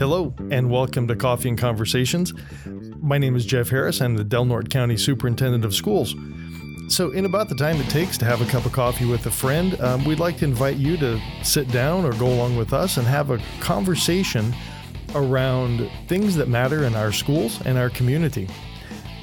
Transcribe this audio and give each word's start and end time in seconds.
Hello, 0.00 0.32
and 0.50 0.70
welcome 0.70 1.06
to 1.08 1.14
Coffee 1.14 1.50
and 1.50 1.58
Conversations. 1.58 2.32
My 3.02 3.18
name 3.18 3.36
is 3.36 3.44
Jeff 3.44 3.68
Harris. 3.68 4.00
I'm 4.00 4.16
the 4.16 4.24
Del 4.24 4.46
Norte 4.46 4.70
County 4.70 4.96
Superintendent 4.96 5.62
of 5.62 5.74
Schools. 5.74 6.14
So, 6.88 7.10
in 7.10 7.26
about 7.26 7.50
the 7.50 7.54
time 7.54 7.76
it 7.76 7.90
takes 7.90 8.16
to 8.16 8.24
have 8.24 8.40
a 8.40 8.46
cup 8.46 8.64
of 8.64 8.72
coffee 8.72 9.04
with 9.04 9.26
a 9.26 9.30
friend, 9.30 9.78
um, 9.82 10.06
we'd 10.06 10.18
like 10.18 10.38
to 10.38 10.46
invite 10.46 10.78
you 10.78 10.96
to 10.96 11.20
sit 11.42 11.70
down 11.70 12.06
or 12.06 12.14
go 12.14 12.28
along 12.28 12.56
with 12.56 12.72
us 12.72 12.96
and 12.96 13.06
have 13.06 13.28
a 13.28 13.38
conversation 13.60 14.54
around 15.14 15.90
things 16.08 16.34
that 16.34 16.48
matter 16.48 16.84
in 16.84 16.94
our 16.94 17.12
schools 17.12 17.60
and 17.66 17.76
our 17.76 17.90
community. 17.90 18.48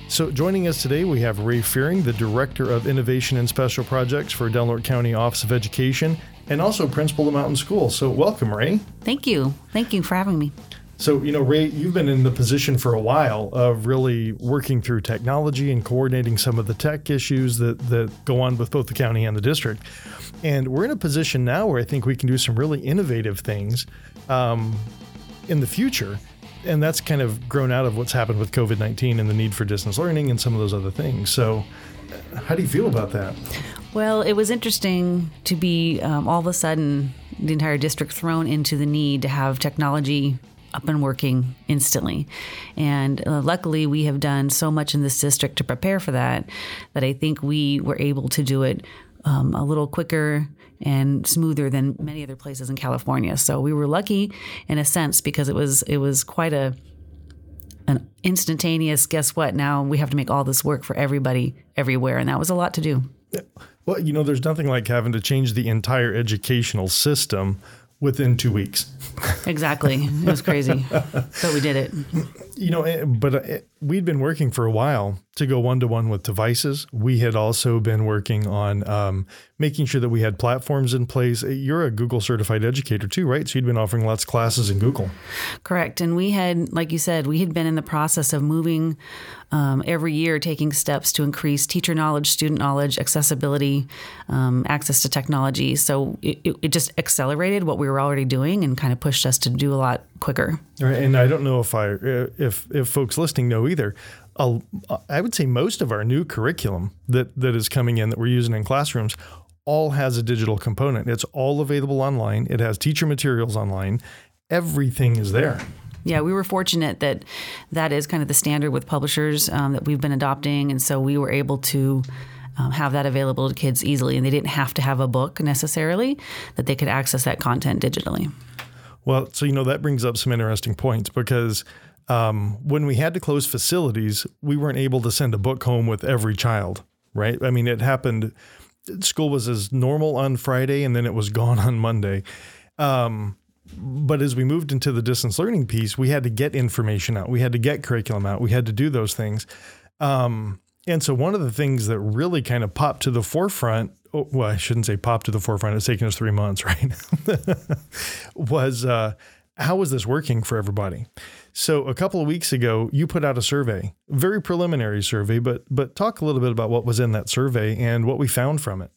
So, 0.10 0.32
joining 0.32 0.70
us 0.70 0.82
today, 0.82 1.04
we 1.04 1.20
have 1.20 1.40
Ray 1.40 1.62
Fearing, 1.62 2.02
the 2.02 2.14
Director 2.14 2.72
of 2.72 2.88
Innovation 2.88 3.38
and 3.38 3.48
Special 3.48 3.84
Projects 3.84 4.32
for 4.32 4.48
Del 4.48 4.66
Norte 4.66 4.86
County 4.86 5.14
Office 5.14 5.44
of 5.44 5.52
Education, 5.52 6.18
and 6.48 6.62
also 6.62 6.88
Principal 6.88 7.28
of 7.28 7.34
Mountain 7.34 7.58
School. 7.58 7.90
So, 7.90 8.10
welcome, 8.10 8.54
Ray. 8.54 8.80
Thank 9.02 9.28
you. 9.28 9.54
Thank 9.74 9.92
you 9.92 10.02
for 10.02 10.16
having 10.16 10.40
me. 10.40 10.54
So, 10.96 11.22
you 11.22 11.34
know, 11.34 11.42
Ray, 11.42 11.66
you've 11.66 11.94
been 11.94 12.08
in 12.08 12.24
the 12.24 12.32
position 12.32 12.78
for 12.78 12.94
a 12.94 13.02
while 13.02 13.50
of 13.52 13.86
really 13.86 14.32
working 14.32 14.82
through 14.82 15.02
technology 15.02 15.74
and 15.74 15.84
coordinating 15.84 16.38
some 16.38 16.58
of 16.58 16.68
the 16.68 16.74
tech 16.74 17.10
issues 17.10 17.58
that, 17.58 17.78
that 17.90 18.10
go 18.24 18.40
on 18.40 18.58
with 18.58 18.72
both 18.72 18.88
the 18.88 18.94
county 18.94 19.26
and 19.26 19.36
the 19.36 19.42
district. 19.42 19.84
And 20.42 20.70
we're 20.70 20.86
in 20.86 20.92
a 20.92 20.96
position 20.96 21.44
now 21.44 21.68
where 21.68 21.82
I 21.82 21.84
think 21.84 22.06
we 22.06 22.16
can 22.16 22.28
do 22.28 22.38
some 22.38 22.56
really 22.56 22.80
innovative 22.80 23.42
things 23.42 23.86
um, 24.30 24.76
in 25.50 25.60
the 25.60 25.68
future 25.68 26.18
and 26.66 26.82
that's 26.82 27.02
kind 27.02 27.22
of 27.22 27.48
grown 27.48 27.72
out 27.72 27.86
of 27.86 27.98
what's 27.98 28.12
happened 28.12 28.40
with 28.40 28.52
COVID 28.52 28.80
19 28.80 29.20
and 29.20 29.30
the 29.30 29.34
need 29.34 29.56
for 29.56 29.66
distance 29.66 29.98
learning 29.98 30.30
and 30.30 30.40
some 30.40 30.54
of 30.54 30.60
those 30.60 30.74
other 30.74 30.92
things. 30.92 31.30
So, 31.30 31.64
how 32.36 32.56
do 32.56 32.62
you 32.62 32.68
feel 32.68 32.88
about 32.88 33.12
that? 33.12 33.36
Well, 33.94 34.22
it 34.22 34.34
was 34.34 34.50
interesting 34.50 35.32
to 35.46 35.56
be 35.56 36.00
um, 36.02 36.28
all 36.28 36.40
of 36.40 36.48
a 36.48 36.54
sudden 36.54 37.14
the 37.40 37.54
entire 37.54 37.78
district 37.78 38.14
thrown 38.14 38.48
into 38.48 38.78
the 38.78 38.86
need 38.86 39.22
to 39.24 39.28
have 39.28 39.60
technology 39.60 40.38
up 40.74 40.88
and 40.88 41.02
working 41.02 41.56
instantly. 41.68 42.28
And 42.76 43.26
uh, 43.28 43.42
luckily, 43.42 43.88
we 43.88 44.04
have 44.04 44.20
done 44.20 44.50
so 44.50 44.70
much 44.70 44.94
in 44.94 45.02
this 45.02 45.20
district 45.20 45.56
to 45.58 45.64
prepare 45.64 46.00
for 46.00 46.12
that 46.12 46.50
that 46.94 47.04
I 47.04 47.14
think 47.14 47.42
we 47.42 47.80
were 47.80 47.98
able 48.00 48.30
to 48.30 48.44
do 48.44 48.64
it 48.64 48.86
um, 49.28 49.54
a 49.54 49.64
little 49.64 49.88
quicker 49.88 50.48
and 50.82 51.28
smoother 51.28 51.70
than 51.70 51.96
many 52.00 52.24
other 52.24 52.36
places 52.36 52.70
in 52.70 52.76
California. 52.76 53.36
So 53.36 53.60
we 53.60 53.74
were 53.74 53.88
lucky 53.88 54.32
in 54.68 54.78
a 54.78 54.86
sense 54.86 55.22
because 55.22 55.50
it 55.50 55.56
was 55.56 55.82
it 55.84 55.98
was 55.98 56.24
quite 56.24 56.54
a 56.54 56.76
an 57.88 58.10
instantaneous 58.24 59.06
guess 59.06 59.36
what 59.36 59.56
now 59.56 59.84
we 59.84 59.98
have 59.98 60.10
to 60.10 60.16
make 60.16 60.30
all 60.30 60.44
this 60.44 60.64
work 60.64 60.84
for 60.84 60.96
everybody 60.96 61.56
everywhere 61.76 62.18
and 62.18 62.28
that 62.30 62.40
was 62.40 62.50
a 62.50 62.56
lot 62.56 62.74
to 62.76 62.82
do. 62.82 63.04
Well, 63.86 64.00
you 64.00 64.14
know, 64.14 64.24
there's 64.24 64.44
nothing 64.44 64.68
like 64.68 64.88
having 64.88 65.12
to 65.14 65.22
change 65.22 65.54
the 65.54 65.70
entire 65.70 66.14
educational 66.14 66.88
system 66.88 67.62
within 68.00 68.38
two 68.38 68.52
weeks. 68.52 68.94
Exactly. 69.48 69.96
It 69.96 70.26
was 70.26 70.42
crazy, 70.42 70.86
but 70.92 71.52
we 71.54 71.60
did 71.60 71.76
it. 71.76 71.92
You 72.56 72.70
know, 72.70 72.84
eh, 72.84 73.04
but 73.06 73.50
eh, 73.50 73.60
we'd 73.82 74.06
been 74.06 74.20
working 74.20 74.52
for 74.52 74.66
a 74.66 74.72
while 74.72 75.20
to 75.38 75.46
go 75.46 75.60
one 75.60 75.80
to 75.80 75.88
one 75.88 76.10
with 76.10 76.24
devices. 76.24 76.88
We 76.92 77.20
had 77.20 77.36
also 77.36 77.80
been 77.80 78.06
working 78.06 78.48
on 78.48 78.88
um, 78.88 79.28
making 79.60 79.86
sure 79.86 80.02
that 80.02 80.10
we 80.10 80.22
had 80.22 80.38
platforms 80.38 80.94
in 80.94 81.06
place. 81.06 81.44
Eh, 81.44 81.50
you're 81.50 81.86
a 81.86 81.92
Google 81.92 82.22
certified 82.22 82.64
educator 82.64 83.08
too, 83.08 83.26
right? 83.26 83.48
So 83.48 83.58
you'd 83.58 83.66
been 83.66 83.78
offering 83.78 84.06
lots 84.06 84.24
of 84.24 84.28
classes 84.28 84.70
in 84.70 84.80
Google. 84.80 85.10
Correct. 85.64 86.02
And 86.02 86.16
we 86.16 86.32
had, 86.32 86.72
like 86.74 86.92
you 86.92 87.00
said, 87.00 87.28
we 87.28 87.40
had 87.40 87.54
been 87.54 87.66
in 87.66 87.76
the 87.76 87.82
process 87.82 88.34
of 88.34 88.44
moving 88.44 88.98
um, 89.52 89.82
every 89.88 90.14
year, 90.14 90.40
taking 90.40 90.74
steps 90.74 91.14
to 91.14 91.24
increase 91.24 91.66
teacher 91.66 91.96
knowledge, 91.96 92.30
student 92.30 92.60
knowledge, 92.60 93.00
accessibility, 93.00 93.88
um, 94.28 94.66
access 94.68 95.02
to 95.02 95.10
technology. 95.10 95.76
So 95.76 96.18
it, 96.22 96.40
it 96.62 96.70
just 96.70 96.92
accelerated 96.98 97.64
what 97.64 97.78
we 97.78 97.90
were 97.90 98.02
already 98.02 98.26
doing 98.26 98.64
and 98.64 98.78
kind 98.78 98.92
of 98.92 99.00
pushed 99.00 99.26
us 99.26 99.38
to 99.40 99.50
do 99.50 99.74
a 99.74 99.76
lot 99.76 100.04
quicker. 100.20 100.60
Right, 100.80 101.02
and 101.04 101.16
I 101.18 101.28
don't 101.28 101.44
know 101.44 101.60
if 101.60 101.74
I 101.74 101.92
if 102.38 102.68
if 102.72 102.90
folks 102.90 103.18
listening 103.18 103.48
know 103.48 103.68
either. 103.68 103.96
I 105.10 105.22
would 105.22 105.34
say 105.34 105.46
most 105.46 105.82
of 105.82 105.92
our 105.92 106.04
new 106.04 106.24
curriculum 106.26 106.92
that 107.08 107.36
that 107.36 107.56
is 107.56 107.70
coming 107.70 107.98
in 107.98 108.10
that 108.10 108.20
we're 108.20 108.28
using 108.28 108.54
in 108.54 108.64
classrooms 108.64 109.16
all 109.66 109.92
has 109.92 110.18
a 110.18 110.24
digital 110.24 110.58
component. 110.58 111.10
It's 111.10 111.26
all 111.26 111.60
available 111.60 112.02
online. 112.02 112.48
It 112.50 112.62
has 112.62 112.78
teacher 112.78 113.06
materials 113.06 113.58
online. 113.58 114.00
Everything 114.50 115.18
is 115.18 115.34
there. 115.34 115.60
Yeah, 116.06 116.22
we 116.22 116.32
were 116.32 116.46
fortunate 116.46 117.02
that 117.02 117.26
that 117.74 117.92
is 117.92 118.08
kind 118.08 118.22
of 118.22 118.30
the 118.30 118.34
standard 118.34 118.72
with 118.72 118.88
publishers 118.88 119.50
um, 119.50 119.74
that 119.74 119.86
we've 119.86 120.00
been 120.00 120.14
adopting, 120.14 120.72
and 120.72 120.82
so 120.82 121.00
we 121.00 121.18
were 121.18 121.32
able 121.32 121.60
to. 121.60 122.04
Um, 122.60 122.72
have 122.72 122.94
that 122.94 123.06
available 123.06 123.50
to 123.50 123.54
kids 123.54 123.86
easily, 123.86 124.18
and 124.18 124.26
they 124.26 124.32
didn't 124.32 124.48
have 124.48 124.74
to 124.74 124.82
have 124.82 125.00
a 125.00 125.08
book 125.08 125.40
necessarily; 125.40 126.18
that 126.56 126.66
they 126.66 126.76
could 126.76 126.88
access 126.88 127.24
that 127.26 127.40
content 127.40 127.84
digitally. 127.84 128.32
Well, 129.06 129.30
so 129.32 129.46
you 129.46 129.52
know 129.52 129.64
that 129.66 129.84
brings 129.84 130.04
up 130.04 130.18
some 130.18 130.34
interesting 130.34 130.74
points 130.74 131.12
because 131.12 131.64
um, 132.08 132.58
when 132.64 132.86
we 132.86 132.96
had 132.96 133.14
to 133.14 133.20
close 133.20 133.46
facilities, 133.46 134.26
we 134.42 134.58
weren't 134.58 134.78
able 134.78 135.02
to 135.02 135.12
send 135.12 135.34
a 135.34 135.38
book 135.38 135.64
home 135.64 135.88
with 135.88 136.04
every 136.04 136.36
child, 136.36 136.84
right? 137.14 137.42
I 137.44 137.52
mean, 137.52 137.68
it 137.68 137.82
happened. 137.82 138.34
School 139.02 139.30
was 139.30 139.48
as 139.48 139.72
normal 139.72 140.16
on 140.16 140.38
Friday, 140.38 140.84
and 140.84 140.96
then 140.96 141.06
it 141.06 141.14
was 141.14 141.30
gone 141.42 141.60
on 141.60 141.78
Monday. 141.80 142.24
Um, 142.78 143.38
but 143.76 144.22
as 144.22 144.36
we 144.36 144.46
moved 144.46 144.72
into 144.72 144.92
the 144.92 145.02
distance 145.02 145.38
learning 145.38 145.68
piece, 145.68 145.98
we 145.98 146.10
had 146.10 146.24
to 146.24 146.30
get 146.30 146.56
information 146.56 147.18
out. 147.18 147.28
We 147.28 147.42
had 147.42 147.52
to 147.52 147.60
get 147.60 147.84
curriculum 147.84 148.26
out. 148.26 148.40
We 148.40 148.52
had 148.52 148.66
to 148.68 148.72
do 148.72 148.90
those 148.90 149.14
things. 149.14 149.46
Um, 150.00 150.62
and 150.86 151.04
so 151.04 151.14
one 151.14 151.36
of 151.36 151.42
the 151.42 151.52
things 151.52 151.88
that 151.88 152.00
really 152.00 152.42
kind 152.42 152.64
of 152.64 152.74
popped 152.74 153.04
to 153.04 153.12
the 153.12 153.24
forefront 153.24 153.92
oh, 154.14 154.28
well, 154.32 154.50
I 154.50 154.58
shouldn't 154.58 154.86
say 154.86 154.98
popped 154.98 155.26
to 155.26 155.32
the 155.32 155.40
forefront. 155.40 155.76
It's 155.76 155.86
taken 155.86 156.08
us 156.08 156.16
three 156.16 156.32
months, 156.32 156.66
right? 156.66 156.92
was 158.36 158.86
uh, 158.86 159.14
how 159.58 159.76
was 159.76 159.92
this 159.92 160.06
working 160.06 160.44
for 160.44 160.58
everybody? 160.58 161.06
So 161.60 161.86
a 161.86 161.96
couple 161.96 162.22
of 162.22 162.28
weeks 162.28 162.54
ago, 162.54 162.88
you 162.94 163.08
put 163.08 163.26
out 163.26 163.36
a 163.36 163.42
survey, 163.42 163.96
very 164.10 164.40
preliminary 164.40 165.02
survey, 165.02 165.40
but 165.40 165.64
but 165.72 165.96
talk 165.96 166.22
a 166.22 166.26
little 166.26 166.40
bit 166.40 166.52
about 166.52 166.70
what 166.70 166.86
was 166.86 167.00
in 167.00 167.14
that 167.14 167.30
survey 167.30 167.76
and 167.76 168.06
what 168.06 168.20
we 168.20 168.28
found 168.28 168.62
from 168.62 168.80
it. 168.84 168.92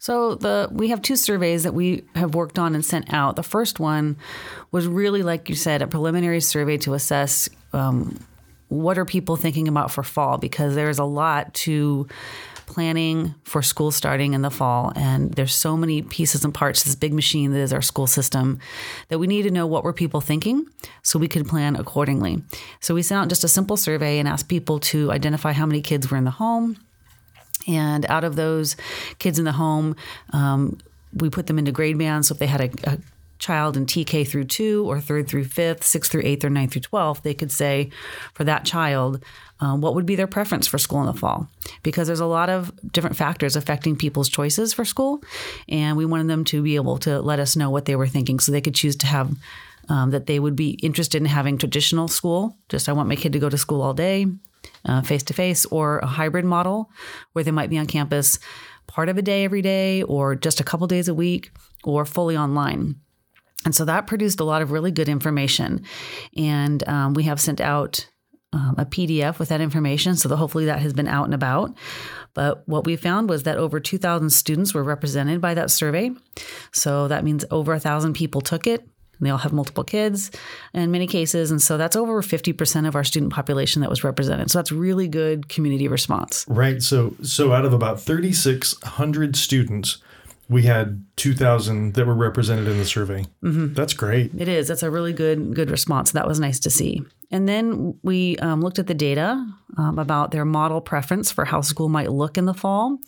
So 0.00 0.34
the 0.34 0.68
we 0.72 0.88
have 0.88 1.00
two 1.00 1.14
surveys 1.14 1.62
that 1.62 1.74
we 1.74 2.02
have 2.16 2.34
worked 2.34 2.58
on 2.58 2.74
and 2.74 2.84
sent 2.84 3.14
out. 3.14 3.36
The 3.36 3.44
first 3.44 3.78
one 3.78 4.16
was 4.72 4.88
really, 4.88 5.22
like 5.22 5.48
you 5.48 5.54
said, 5.54 5.80
a 5.80 5.86
preliminary 5.86 6.40
survey 6.40 6.76
to 6.78 6.94
assess 6.94 7.48
um, 7.72 8.18
what 8.66 8.98
are 8.98 9.04
people 9.04 9.36
thinking 9.36 9.68
about 9.68 9.92
for 9.92 10.02
fall 10.02 10.38
because 10.38 10.74
there's 10.74 10.98
a 10.98 11.04
lot 11.04 11.54
to 11.54 12.08
planning 12.66 13.34
for 13.44 13.62
school 13.62 13.90
starting 13.90 14.34
in 14.34 14.42
the 14.42 14.50
fall. 14.50 14.92
And 14.96 15.32
there's 15.34 15.54
so 15.54 15.76
many 15.76 16.02
pieces 16.02 16.44
and 16.44 16.52
parts 16.52 16.82
this 16.82 16.94
big 16.94 17.12
machine 17.12 17.52
that 17.52 17.60
is 17.60 17.72
our 17.72 17.82
school 17.82 18.06
system 18.06 18.58
that 19.08 19.18
we 19.18 19.26
need 19.26 19.42
to 19.42 19.50
know 19.50 19.66
what 19.66 19.84
were 19.84 19.92
people 19.92 20.20
thinking 20.20 20.66
so 21.02 21.18
we 21.18 21.28
could 21.28 21.46
plan 21.46 21.76
accordingly. 21.76 22.42
So 22.80 22.94
we 22.94 23.02
sent 23.02 23.20
out 23.20 23.28
just 23.28 23.44
a 23.44 23.48
simple 23.48 23.76
survey 23.76 24.18
and 24.18 24.28
asked 24.28 24.48
people 24.48 24.80
to 24.80 25.10
identify 25.12 25.52
how 25.52 25.66
many 25.66 25.80
kids 25.80 26.10
were 26.10 26.16
in 26.16 26.24
the 26.24 26.30
home. 26.30 26.76
And 27.68 28.06
out 28.06 28.24
of 28.24 28.36
those 28.36 28.76
kids 29.18 29.38
in 29.38 29.44
the 29.44 29.52
home, 29.52 29.96
um, 30.32 30.78
we 31.12 31.30
put 31.30 31.46
them 31.46 31.58
into 31.58 31.72
grade 31.72 31.98
bands. 31.98 32.28
So 32.28 32.34
if 32.34 32.38
they 32.38 32.46
had 32.46 32.60
a, 32.60 32.70
a 32.90 32.98
child 33.46 33.76
in 33.76 33.86
TK 33.86 34.26
through 34.26 34.44
two 34.44 34.84
or 34.90 35.00
third 35.00 35.28
through 35.28 35.44
fifth, 35.44 35.84
sixth 35.84 36.10
through 36.10 36.22
eighth, 36.24 36.44
or 36.44 36.50
ninth 36.50 36.72
through 36.72 36.82
12th, 36.82 37.22
they 37.22 37.34
could 37.34 37.52
say 37.52 37.90
for 38.34 38.42
that 38.44 38.64
child, 38.64 39.22
um, 39.60 39.80
what 39.80 39.94
would 39.94 40.04
be 40.04 40.16
their 40.16 40.26
preference 40.26 40.66
for 40.66 40.78
school 40.78 41.00
in 41.00 41.06
the 41.06 41.14
fall? 41.14 41.48
Because 41.84 42.08
there's 42.08 42.20
a 42.20 42.26
lot 42.26 42.50
of 42.50 42.72
different 42.92 43.16
factors 43.16 43.54
affecting 43.54 43.94
people's 43.94 44.28
choices 44.28 44.72
for 44.72 44.84
school. 44.84 45.22
And 45.68 45.96
we 45.96 46.04
wanted 46.04 46.26
them 46.26 46.44
to 46.46 46.60
be 46.60 46.74
able 46.74 46.98
to 46.98 47.20
let 47.20 47.38
us 47.38 47.54
know 47.54 47.70
what 47.70 47.84
they 47.84 47.94
were 47.94 48.08
thinking 48.08 48.40
so 48.40 48.50
they 48.50 48.60
could 48.60 48.74
choose 48.74 48.96
to 48.96 49.06
have. 49.06 49.30
Um, 49.88 50.10
that 50.10 50.26
they 50.26 50.40
would 50.40 50.56
be 50.56 50.70
interested 50.82 51.22
in 51.22 51.26
having 51.26 51.58
traditional 51.58 52.08
school, 52.08 52.58
just 52.68 52.88
I 52.88 52.92
want 52.92 53.08
my 53.08 53.14
kid 53.14 53.32
to 53.34 53.38
go 53.38 53.48
to 53.48 53.56
school 53.56 53.82
all 53.82 53.94
day, 53.94 54.26
face 55.04 55.22
to 55.22 55.32
face, 55.32 55.64
or 55.66 56.00
a 56.00 56.06
hybrid 56.06 56.44
model 56.44 56.90
where 57.34 57.44
they 57.44 57.52
might 57.52 57.70
be 57.70 57.78
on 57.78 57.86
campus 57.86 58.40
part 58.88 59.08
of 59.08 59.16
a 59.16 59.22
day 59.22 59.44
every 59.44 59.62
day, 59.62 60.02
or 60.02 60.34
just 60.34 60.58
a 60.58 60.64
couple 60.64 60.88
days 60.88 61.06
a 61.06 61.14
week, 61.14 61.52
or 61.84 62.04
fully 62.04 62.36
online. 62.36 62.96
And 63.66 63.74
so 63.74 63.84
that 63.84 64.06
produced 64.06 64.40
a 64.40 64.44
lot 64.44 64.62
of 64.62 64.70
really 64.70 64.92
good 64.92 65.08
information. 65.08 65.82
And 66.36 66.88
um, 66.88 67.12
we 67.12 67.24
have 67.24 67.40
sent 67.40 67.60
out 67.60 68.08
um, 68.52 68.76
a 68.78 68.86
PDF 68.86 69.38
with 69.38 69.50
that 69.50 69.60
information. 69.60 70.16
So 70.16 70.34
hopefully 70.34 70.66
that 70.66 70.78
has 70.78 70.92
been 70.92 71.08
out 71.08 71.24
and 71.24 71.34
about. 71.34 71.76
But 72.32 72.66
what 72.68 72.86
we 72.86 72.96
found 72.96 73.28
was 73.28 73.42
that 73.42 73.58
over 73.58 73.80
2,000 73.80 74.30
students 74.30 74.72
were 74.72 74.84
represented 74.84 75.40
by 75.40 75.54
that 75.54 75.70
survey. 75.70 76.12
So 76.72 77.08
that 77.08 77.24
means 77.24 77.44
over 77.50 77.74
a 77.74 77.80
thousand 77.80 78.14
people 78.14 78.40
took 78.40 78.66
it. 78.66 78.82
And 79.18 79.26
they 79.26 79.30
all 79.30 79.38
have 79.38 79.52
multiple 79.52 79.84
kids 79.84 80.30
in 80.74 80.90
many 80.90 81.06
cases. 81.06 81.50
And 81.50 81.60
so 81.60 81.76
that's 81.76 81.96
over 81.96 82.22
50% 82.22 82.86
of 82.86 82.94
our 82.94 83.04
student 83.04 83.32
population 83.32 83.80
that 83.80 83.90
was 83.90 84.04
represented. 84.04 84.50
So 84.50 84.58
that's 84.58 84.70
really 84.70 85.08
good 85.08 85.48
community 85.48 85.88
response. 85.88 86.44
Right. 86.46 86.82
So 86.82 87.14
so 87.22 87.52
out 87.52 87.64
of 87.64 87.72
about 87.72 88.00
3,600 88.00 89.34
students, 89.34 89.98
we 90.48 90.62
had 90.62 91.04
2000 91.16 91.94
that 91.94 92.06
were 92.06 92.14
represented 92.14 92.68
in 92.68 92.78
the 92.78 92.84
survey. 92.84 93.24
Mm-hmm. 93.42 93.74
That's 93.74 93.94
great. 93.94 94.32
It 94.36 94.48
is. 94.48 94.68
That's 94.68 94.82
a 94.82 94.90
really 94.90 95.12
good 95.12 95.54
good 95.54 95.70
response. 95.70 96.12
That 96.12 96.28
was 96.28 96.38
nice 96.38 96.60
to 96.60 96.70
see. 96.70 97.02
And 97.30 97.48
then 97.48 97.98
we 98.02 98.36
um, 98.38 98.60
looked 98.60 98.78
at 98.78 98.86
the 98.86 98.94
data 98.94 99.44
um, 99.76 99.98
about 99.98 100.30
their 100.30 100.44
model 100.44 100.80
preference 100.80 101.32
for 101.32 101.44
how 101.44 101.60
school 101.60 101.88
might 101.88 102.12
look 102.12 102.38
in 102.38 102.44
the 102.46 102.54
fall, 102.54 102.98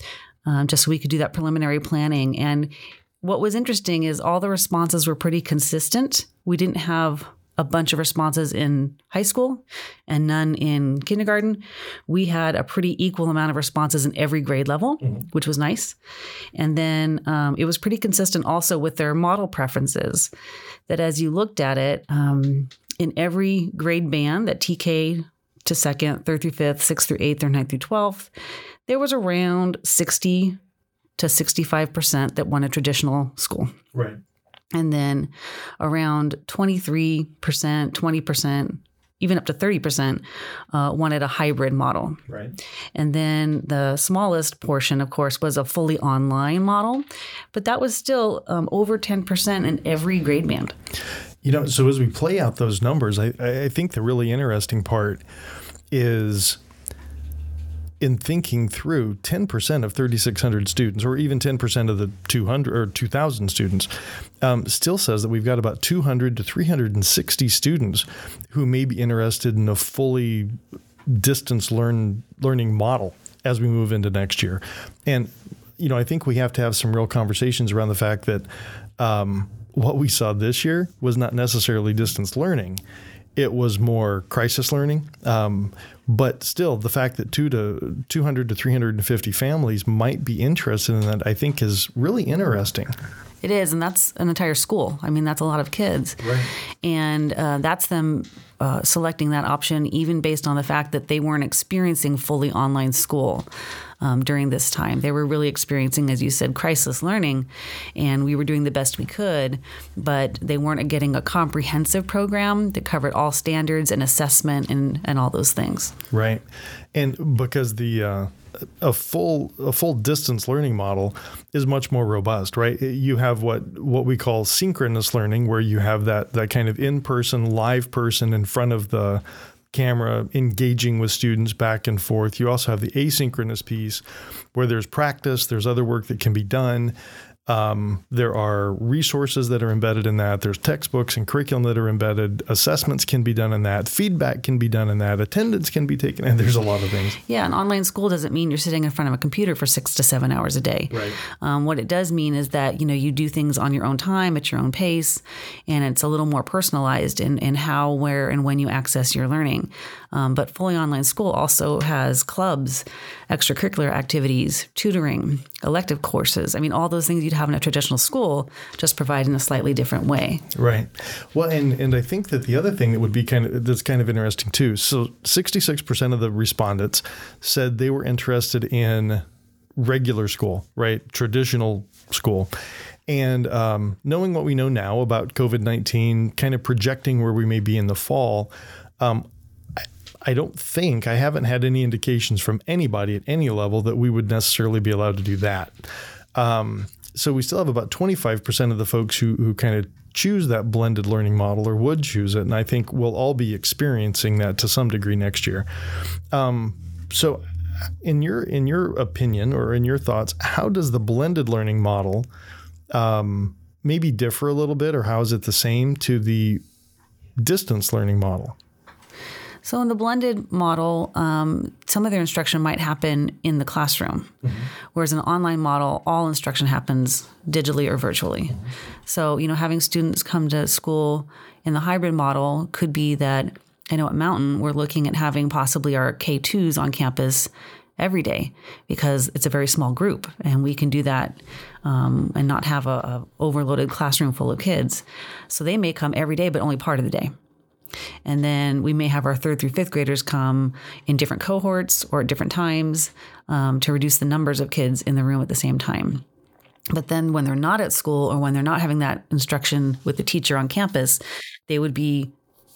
um, 0.46 0.66
just 0.66 0.84
so 0.84 0.90
we 0.90 0.98
could 0.98 1.10
do 1.10 1.18
that 1.18 1.32
preliminary 1.32 1.78
planning. 1.78 2.38
And 2.38 2.72
what 3.20 3.40
was 3.40 3.54
interesting 3.54 4.04
is 4.04 4.20
all 4.20 4.40
the 4.40 4.48
responses 4.48 5.06
were 5.06 5.14
pretty 5.14 5.40
consistent. 5.40 6.26
We 6.44 6.56
didn't 6.56 6.78
have 6.78 7.26
a 7.58 7.64
bunch 7.64 7.92
of 7.92 7.98
responses 7.98 8.52
in 8.52 8.96
high 9.08 9.22
school 9.22 9.64
and 10.06 10.26
none 10.26 10.54
in 10.54 11.00
kindergarten. 11.02 11.62
We 12.06 12.26
had 12.26 12.54
a 12.54 12.62
pretty 12.64 13.04
equal 13.04 13.28
amount 13.28 13.50
of 13.50 13.56
responses 13.56 14.06
in 14.06 14.16
every 14.16 14.40
grade 14.40 14.68
level, 14.68 14.96
which 15.32 15.46
was 15.46 15.58
nice. 15.58 15.96
And 16.54 16.78
then 16.78 17.20
um, 17.26 17.56
it 17.58 17.64
was 17.64 17.76
pretty 17.76 17.98
consistent 17.98 18.46
also 18.46 18.78
with 18.78 18.96
their 18.96 19.14
model 19.14 19.48
preferences. 19.48 20.30
That 20.86 21.00
as 21.00 21.20
you 21.20 21.30
looked 21.30 21.60
at 21.60 21.76
it, 21.76 22.04
um, 22.08 22.68
in 22.98 23.12
every 23.16 23.70
grade 23.76 24.10
band 24.10 24.48
that 24.48 24.60
TK 24.60 25.24
to 25.64 25.74
second, 25.74 26.24
third 26.24 26.42
through 26.42 26.52
fifth, 26.52 26.82
sixth 26.82 27.08
through 27.08 27.18
eighth, 27.20 27.44
or 27.44 27.48
ninth 27.48 27.70
through 27.70 27.80
12th, 27.80 28.30
there 28.86 28.98
was 28.98 29.12
around 29.12 29.76
60 29.84 30.56
to 31.18 31.26
65% 31.26 32.36
that 32.36 32.46
wanted 32.46 32.68
a 32.68 32.70
traditional 32.70 33.32
school. 33.36 33.68
Right. 33.92 34.16
And 34.74 34.92
then 34.92 35.30
around 35.80 36.36
23%, 36.46 37.26
20%, 37.40 38.78
even 39.20 39.38
up 39.38 39.46
to 39.46 39.54
30% 39.54 40.22
uh, 40.72 40.92
wanted 40.94 41.22
a 41.22 41.26
hybrid 41.26 41.72
model. 41.72 42.16
Right. 42.28 42.50
And 42.94 43.14
then 43.14 43.62
the 43.66 43.96
smallest 43.96 44.60
portion, 44.60 45.00
of 45.00 45.10
course, 45.10 45.40
was 45.40 45.56
a 45.56 45.64
fully 45.64 45.98
online 45.98 46.62
model, 46.62 47.02
but 47.52 47.64
that 47.64 47.80
was 47.80 47.96
still 47.96 48.44
um, 48.46 48.68
over 48.70 48.98
10% 48.98 49.66
in 49.66 49.80
every 49.86 50.20
grade 50.20 50.46
band. 50.46 50.72
You 51.42 51.52
know, 51.52 51.66
so 51.66 51.88
as 51.88 51.98
we 51.98 52.06
play 52.06 52.38
out 52.38 52.56
those 52.56 52.82
numbers, 52.82 53.18
I, 53.18 53.32
I 53.38 53.68
think 53.68 53.92
the 53.92 54.02
really 54.02 54.30
interesting 54.30 54.82
part 54.82 55.22
is 55.90 56.58
in 58.00 58.16
thinking 58.16 58.68
through 58.68 59.14
10% 59.16 59.84
of 59.84 59.92
3,600 59.92 60.68
students, 60.68 61.04
or 61.04 61.16
even 61.16 61.38
10% 61.38 61.90
of 61.90 61.98
the 61.98 62.10
200 62.28 62.76
or 62.76 62.86
2,000 62.86 63.48
students, 63.48 63.88
um, 64.40 64.66
still 64.66 64.98
says 64.98 65.22
that 65.22 65.28
we've 65.28 65.44
got 65.44 65.58
about 65.58 65.82
200 65.82 66.36
to 66.36 66.42
360 66.42 67.48
students 67.48 68.04
who 68.50 68.66
may 68.66 68.84
be 68.84 69.00
interested 69.00 69.56
in 69.56 69.68
a 69.68 69.74
fully 69.74 70.48
distance 71.20 71.72
learn 71.72 72.22
learning 72.40 72.74
model 72.74 73.14
as 73.44 73.60
we 73.60 73.66
move 73.66 73.92
into 73.92 74.10
next 74.10 74.42
year. 74.42 74.60
And 75.06 75.30
you 75.78 75.88
know, 75.88 75.96
I 75.96 76.04
think 76.04 76.26
we 76.26 76.36
have 76.36 76.52
to 76.54 76.60
have 76.60 76.76
some 76.76 76.94
real 76.94 77.06
conversations 77.06 77.72
around 77.72 77.88
the 77.88 77.94
fact 77.94 78.26
that 78.26 78.42
um, 78.98 79.48
what 79.72 79.96
we 79.96 80.08
saw 80.08 80.32
this 80.32 80.64
year 80.64 80.88
was 81.00 81.16
not 81.16 81.32
necessarily 81.32 81.94
distance 81.94 82.36
learning 82.36 82.77
it 83.38 83.52
was 83.52 83.78
more 83.78 84.24
crisis 84.28 84.72
learning. 84.72 85.08
Um, 85.24 85.72
but 86.08 86.42
still, 86.42 86.76
the 86.76 86.88
fact 86.88 87.16
that 87.18 87.30
two 87.30 87.48
to 87.50 87.96
200 88.08 88.48
to 88.48 88.54
350 88.54 89.32
families 89.32 89.86
might 89.86 90.24
be 90.24 90.40
interested 90.40 90.94
in 90.94 91.00
that, 91.02 91.26
I 91.26 91.34
think, 91.34 91.62
is 91.62 91.88
really 91.94 92.24
interesting. 92.24 92.88
It 93.40 93.52
is, 93.52 93.72
and 93.72 93.80
that's 93.80 94.12
an 94.16 94.28
entire 94.28 94.56
school. 94.56 94.98
I 95.02 95.10
mean, 95.10 95.24
that's 95.24 95.40
a 95.40 95.44
lot 95.44 95.60
of 95.60 95.70
kids. 95.70 96.16
Right. 96.24 96.44
And 96.82 97.32
uh, 97.32 97.58
that's 97.58 97.86
them 97.86 98.24
uh, 98.58 98.82
selecting 98.82 99.30
that 99.30 99.44
option, 99.44 99.86
even 99.86 100.20
based 100.20 100.48
on 100.48 100.56
the 100.56 100.64
fact 100.64 100.90
that 100.92 101.06
they 101.06 101.20
weren't 101.20 101.44
experiencing 101.44 102.16
fully 102.16 102.50
online 102.50 102.92
school 102.92 103.46
um, 104.00 104.24
during 104.24 104.50
this 104.50 104.70
time. 104.70 105.00
They 105.00 105.12
were 105.12 105.26
really 105.26 105.48
experiencing, 105.48 106.10
as 106.10 106.22
you 106.22 106.30
said, 106.30 106.54
crisis 106.54 107.02
learning, 107.02 107.46
and 107.96 108.24
we 108.24 108.36
were 108.36 108.44
doing 108.44 108.64
the 108.64 108.70
best 108.70 108.98
we 108.98 109.04
could, 109.04 109.58
but 109.96 110.34
they 110.40 110.58
weren't 110.58 110.86
getting 110.88 111.16
a 111.16 111.22
comprehensive 111.22 112.06
program 112.06 112.70
that 112.72 112.84
covered 112.84 113.14
all 113.14 113.32
standards 113.32 113.90
and 113.90 114.02
assessment 114.02 114.70
and, 114.70 115.00
and 115.04 115.18
all 115.18 115.30
those 115.30 115.52
things. 115.52 115.92
Right. 116.12 116.42
And 116.94 117.36
because 117.36 117.74
the, 117.74 118.02
uh, 118.02 118.26
a 118.80 118.92
full 118.92 119.52
a 119.58 119.72
full 119.72 119.94
distance 119.94 120.48
learning 120.48 120.74
model 120.74 121.14
is 121.52 121.66
much 121.66 121.92
more 121.92 122.04
robust, 122.04 122.56
right? 122.56 122.80
You 122.80 123.16
have 123.16 123.42
what 123.42 123.78
what 123.78 124.04
we 124.04 124.16
call 124.16 124.44
synchronous 124.44 125.14
learning, 125.14 125.46
where 125.46 125.60
you 125.60 125.78
have 125.78 126.06
that 126.06 126.32
that 126.32 126.50
kind 126.50 126.68
of 126.68 126.78
in 126.78 127.00
person, 127.00 127.50
live 127.50 127.90
person 127.90 128.32
in 128.32 128.44
front 128.44 128.72
of 128.72 128.88
the 128.88 129.22
camera 129.72 130.28
engaging 130.34 130.98
with 130.98 131.10
students 131.10 131.52
back 131.52 131.86
and 131.86 132.00
forth. 132.00 132.40
You 132.40 132.50
also 132.50 132.72
have 132.72 132.80
the 132.80 132.90
asynchronous 132.92 133.64
piece 133.64 133.98
where 134.54 134.66
there's 134.66 134.86
practice, 134.86 135.46
there's 135.46 135.66
other 135.66 135.84
work 135.84 136.06
that 136.06 136.20
can 136.20 136.32
be 136.32 136.42
done. 136.42 136.94
Um, 137.48 138.04
there 138.10 138.34
are 138.34 138.74
resources 138.74 139.48
that 139.48 139.62
are 139.62 139.70
embedded 139.70 140.06
in 140.06 140.18
that. 140.18 140.42
There's 140.42 140.58
textbooks 140.58 141.16
and 141.16 141.26
curriculum 141.26 141.62
that 141.64 141.78
are 141.78 141.88
embedded. 141.88 142.42
Assessments 142.48 143.06
can 143.06 143.22
be 143.22 143.32
done 143.32 143.54
in 143.54 143.62
that. 143.62 143.88
Feedback 143.88 144.42
can 144.42 144.58
be 144.58 144.68
done 144.68 144.90
in 144.90 144.98
that. 144.98 145.20
Attendance 145.20 145.70
can 145.70 145.86
be 145.86 145.96
taken. 145.96 146.26
And 146.26 146.38
there's 146.40 146.56
a 146.56 146.60
lot 146.60 146.82
of 146.82 146.90
things. 146.90 147.16
Yeah, 147.26 147.46
an 147.46 147.54
online 147.54 147.84
school 147.84 148.10
doesn't 148.10 148.32
mean 148.32 148.50
you're 148.50 148.58
sitting 148.58 148.84
in 148.84 148.90
front 148.90 149.08
of 149.08 149.14
a 149.14 149.18
computer 149.18 149.54
for 149.54 149.66
six 149.66 149.94
to 149.94 150.02
seven 150.02 150.30
hours 150.30 150.56
a 150.56 150.60
day. 150.60 150.88
Right. 150.92 151.12
Um, 151.40 151.64
what 151.64 151.78
it 151.78 151.88
does 151.88 152.12
mean 152.12 152.34
is 152.34 152.50
that 152.50 152.80
you 152.80 152.86
know 152.86 152.94
you 152.94 153.12
do 153.12 153.28
things 153.28 153.56
on 153.56 153.72
your 153.72 153.84
own 153.86 153.96
time 153.96 154.36
at 154.36 154.52
your 154.52 154.60
own 154.60 154.70
pace, 154.70 155.22
and 155.66 155.84
it's 155.84 156.02
a 156.02 156.08
little 156.08 156.26
more 156.26 156.42
personalized 156.42 157.18
in 157.18 157.38
in 157.38 157.54
how, 157.54 157.92
where, 157.92 158.28
and 158.28 158.44
when 158.44 158.58
you 158.58 158.68
access 158.68 159.14
your 159.14 159.26
learning. 159.26 159.70
Um, 160.12 160.34
but 160.34 160.50
fully 160.50 160.76
online 160.76 161.04
school 161.04 161.30
also 161.30 161.80
has 161.80 162.22
clubs, 162.22 162.84
extracurricular 163.30 163.90
activities, 163.90 164.68
tutoring, 164.74 165.40
elective 165.62 166.02
courses. 166.02 166.54
I 166.54 166.60
mean, 166.60 166.72
all 166.72 166.88
those 166.88 167.06
things 167.06 167.24
you'd 167.24 167.34
have 167.38 167.48
in 167.48 167.54
a 167.54 167.60
traditional 167.60 167.98
school, 167.98 168.50
just 168.76 168.96
provided 168.96 169.28
in 169.28 169.34
a 169.34 169.40
slightly 169.40 169.74
different 169.74 170.06
way. 170.06 170.40
Right. 170.56 170.88
Well, 171.34 171.50
and 171.50 171.80
and 171.80 171.94
I 171.94 172.02
think 172.02 172.28
that 172.28 172.44
the 172.44 172.56
other 172.56 172.70
thing 172.70 172.92
that 172.92 173.00
would 173.00 173.12
be 173.12 173.24
kind 173.24 173.46
of 173.46 173.64
that's 173.64 173.82
kind 173.82 174.00
of 174.00 174.08
interesting 174.08 174.50
too. 174.50 174.76
So, 174.76 175.08
sixty 175.24 175.60
six 175.60 175.82
percent 175.82 176.12
of 176.12 176.20
the 176.20 176.30
respondents 176.30 177.02
said 177.40 177.78
they 177.78 177.90
were 177.90 178.04
interested 178.04 178.64
in 178.64 179.22
regular 179.76 180.28
school, 180.28 180.66
right, 180.76 181.00
traditional 181.12 181.86
school. 182.10 182.48
And 183.06 183.46
um, 183.46 183.96
knowing 184.04 184.34
what 184.34 184.44
we 184.44 184.54
know 184.54 184.68
now 184.68 185.00
about 185.00 185.32
COVID 185.32 185.60
19, 185.60 186.32
kind 186.32 186.54
of 186.54 186.62
projecting 186.62 187.22
where 187.22 187.32
we 187.32 187.46
may 187.46 187.60
be 187.60 187.78
in 187.78 187.86
the 187.86 187.94
fall, 187.94 188.52
um, 189.00 189.30
I 190.22 190.34
don't 190.34 190.58
think 190.58 191.06
I 191.06 191.14
haven't 191.14 191.44
had 191.44 191.64
any 191.64 191.82
indications 191.82 192.42
from 192.42 192.60
anybody 192.66 193.16
at 193.16 193.22
any 193.26 193.48
level 193.48 193.80
that 193.82 193.96
we 193.96 194.10
would 194.10 194.28
necessarily 194.28 194.80
be 194.80 194.90
allowed 194.90 195.16
to 195.16 195.22
do 195.22 195.36
that. 195.36 195.72
Um, 196.34 196.86
so 197.14 197.32
we 197.32 197.42
still 197.42 197.58
have 197.58 197.68
about 197.68 197.90
25% 197.90 198.70
of 198.70 198.78
the 198.78 198.86
folks 198.86 199.18
who, 199.18 199.34
who 199.36 199.54
kind 199.54 199.74
of 199.74 199.86
choose 200.14 200.48
that 200.48 200.70
blended 200.70 201.06
learning 201.06 201.36
model 201.36 201.68
or 201.68 201.76
would 201.76 202.02
choose 202.02 202.34
it. 202.34 202.42
And 202.42 202.54
I 202.54 202.62
think 202.62 202.92
we'll 202.92 203.16
all 203.16 203.34
be 203.34 203.54
experiencing 203.54 204.38
that 204.38 204.58
to 204.58 204.68
some 204.68 204.88
degree 204.88 205.16
next 205.16 205.46
year. 205.46 205.66
Um, 206.32 206.74
so 207.12 207.42
in 208.02 208.22
your 208.22 208.42
in 208.42 208.66
your 208.66 208.98
opinion 208.98 209.52
or 209.52 209.74
in 209.74 209.84
your 209.84 209.98
thoughts, 209.98 210.34
how 210.40 210.68
does 210.68 210.90
the 210.90 211.00
blended 211.00 211.48
learning 211.48 211.80
model 211.80 212.24
um, 212.92 213.56
maybe 213.82 214.10
differ 214.10 214.48
a 214.48 214.52
little 214.52 214.74
bit, 214.74 214.94
or 214.94 215.04
how 215.04 215.20
is 215.20 215.32
it 215.32 215.42
the 215.42 215.52
same 215.52 215.96
to 215.96 216.18
the 216.18 216.60
distance 217.40 217.92
learning 217.92 218.18
model? 218.18 218.56
So, 219.68 219.82
in 219.82 219.88
the 219.88 219.94
blended 219.94 220.50
model, 220.50 221.12
um, 221.14 221.76
some 221.84 222.06
of 222.06 222.10
their 222.10 222.22
instruction 222.22 222.62
might 222.62 222.80
happen 222.80 223.38
in 223.42 223.58
the 223.58 223.66
classroom, 223.66 224.26
mm-hmm. 224.42 224.56
whereas 224.94 225.12
in 225.12 225.18
an 225.18 225.26
online 225.26 225.60
model, 225.60 226.02
all 226.06 226.26
instruction 226.26 226.66
happens 226.66 227.28
digitally 227.46 227.86
or 227.86 227.98
virtually. 227.98 228.44
Mm-hmm. 228.44 228.66
So, 229.04 229.36
you 229.36 229.46
know, 229.46 229.52
having 229.52 229.80
students 229.80 230.22
come 230.22 230.48
to 230.48 230.66
school 230.68 231.28
in 231.66 231.74
the 231.74 231.80
hybrid 231.80 232.14
model 232.14 232.70
could 232.72 232.94
be 232.94 233.14
that 233.16 233.58
I 233.90 233.96
know 233.96 234.06
at 234.06 234.14
Mountain, 234.14 234.60
we're 234.60 234.72
looking 234.72 235.06
at 235.06 235.14
having 235.14 235.50
possibly 235.50 235.96
our 235.96 236.14
K2s 236.14 236.80
on 236.80 236.90
campus 236.90 237.50
every 237.98 238.22
day 238.22 238.54
because 238.86 239.30
it's 239.34 239.44
a 239.44 239.50
very 239.50 239.66
small 239.66 239.92
group 239.92 240.32
and 240.40 240.62
we 240.62 240.74
can 240.74 240.88
do 240.88 241.02
that 241.02 241.42
um, 241.84 242.32
and 242.34 242.48
not 242.48 242.64
have 242.64 242.86
a, 242.86 242.90
a 242.90 243.26
overloaded 243.38 243.90
classroom 243.90 244.32
full 244.32 244.50
of 244.50 244.58
kids. 244.58 245.04
So 245.46 245.62
they 245.62 245.76
may 245.76 245.92
come 245.92 246.14
every 246.16 246.36
day, 246.36 246.48
but 246.48 246.62
only 246.62 246.78
part 246.78 246.98
of 246.98 247.04
the 247.04 247.10
day. 247.10 247.32
And 248.24 248.44
then 248.44 248.82
we 248.82 248.92
may 248.92 249.08
have 249.08 249.26
our 249.26 249.36
third 249.36 249.58
through 249.58 249.70
fifth 249.70 249.90
graders 249.90 250.22
come 250.22 250.74
in 251.06 251.16
different 251.16 251.42
cohorts 251.42 252.04
or 252.06 252.20
at 252.20 252.26
different 252.26 252.52
times 252.52 253.10
um, 253.48 253.80
to 253.80 253.92
reduce 253.92 254.18
the 254.18 254.24
numbers 254.24 254.60
of 254.60 254.70
kids 254.70 255.02
in 255.02 255.14
the 255.14 255.24
room 255.24 255.40
at 255.40 255.48
the 255.48 255.54
same 255.54 255.78
time. 255.78 256.24
But 256.90 257.08
then 257.08 257.32
when 257.32 257.44
they're 257.44 257.54
not 257.54 257.80
at 257.80 257.92
school 257.92 258.28
or 258.28 258.38
when 258.38 258.54
they're 258.54 258.62
not 258.62 258.80
having 258.80 259.00
that 259.00 259.24
instruction 259.30 259.98
with 260.04 260.16
the 260.16 260.22
teacher 260.22 260.56
on 260.56 260.68
campus, 260.68 261.18
they 261.66 261.78
would 261.78 261.94
be 261.94 262.32